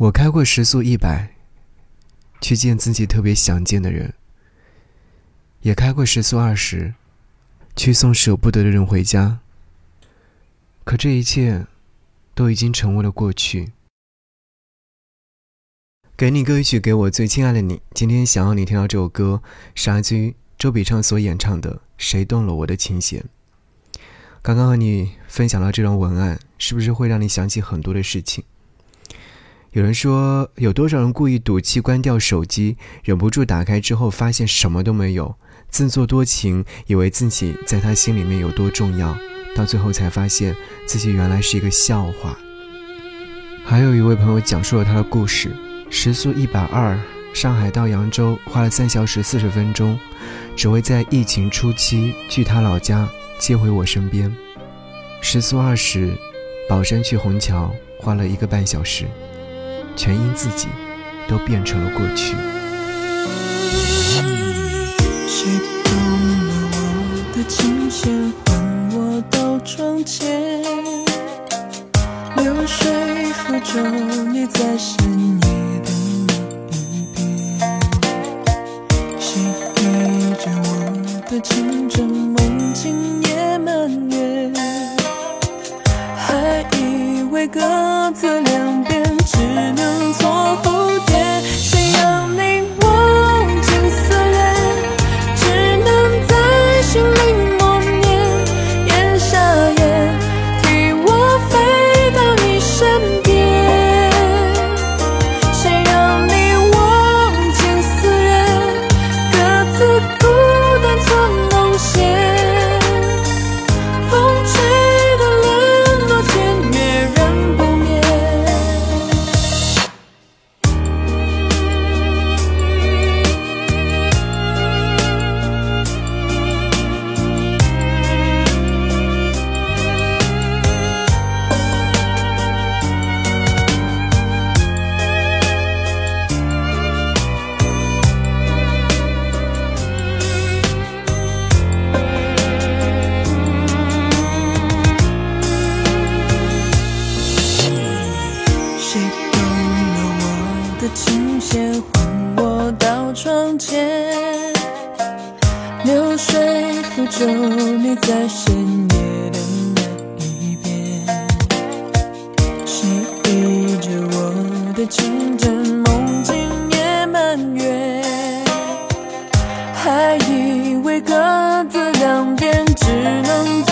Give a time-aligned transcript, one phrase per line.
[0.00, 1.34] 我开过时速一百，
[2.40, 4.14] 去见自己特别想见的人；
[5.60, 6.94] 也开过时速二十，
[7.76, 9.40] 去送舍不得的人回家。
[10.84, 11.66] 可这一切，
[12.34, 13.72] 都已经成为了过去。
[16.16, 17.82] 给你歌曲，给我最亲爱的你。
[17.92, 19.42] 今天想要你听到这首歌，
[19.74, 23.22] 是来自于周笔畅所演唱的《谁动了我的琴弦》。
[24.40, 28.42] 刚刚和你分享了这段文案，是不是会让你想起很多的事情？
[29.72, 35.36] 有人说，有多少人故意赌气关掉手机，忍不住打开之后发现什么都没有，
[35.68, 39.16] 自作多情，以为自己在他心里面有多重要，
[39.54, 42.36] 到最后才发现自己原来是一个笑话。
[43.64, 45.54] 还有一位朋友讲述了他的故事：
[45.88, 46.98] 时速一百二，
[47.32, 49.96] 上海到扬州花了三小时四十分钟，
[50.56, 54.28] 只为在疫情初期去他老家接回我身边；
[55.20, 56.12] 时速二十，
[56.68, 59.06] 宝山去虹桥花了一个半小时。
[60.02, 60.66] 全因自己
[61.28, 62.34] 都变成了过去。
[65.28, 65.46] 谁
[65.84, 66.78] 动了我
[67.36, 68.58] 的琴弦，唤
[68.94, 70.62] 我到窗前？
[72.36, 72.90] 流水
[73.44, 73.78] 抚舟，
[74.32, 74.96] 你在深
[75.42, 75.48] 夜
[75.84, 75.92] 的
[76.26, 76.32] 那
[76.94, 77.20] 一边。
[79.20, 79.38] 谁
[79.76, 79.80] 依
[80.42, 83.68] 着我的琴枕，梦境也满
[84.08, 84.50] 月，
[86.16, 87.60] 还以为各
[88.14, 88.40] 自
[153.60, 154.50] 前
[155.84, 159.38] 流水不就你在深夜的
[159.74, 161.06] 那一边，
[162.64, 162.88] 谁
[163.26, 166.34] 依着我的琴枕梦境
[166.70, 168.02] 也满月，
[169.74, 171.12] 还以为各
[171.68, 172.86] 自两边只
[173.24, 173.69] 能。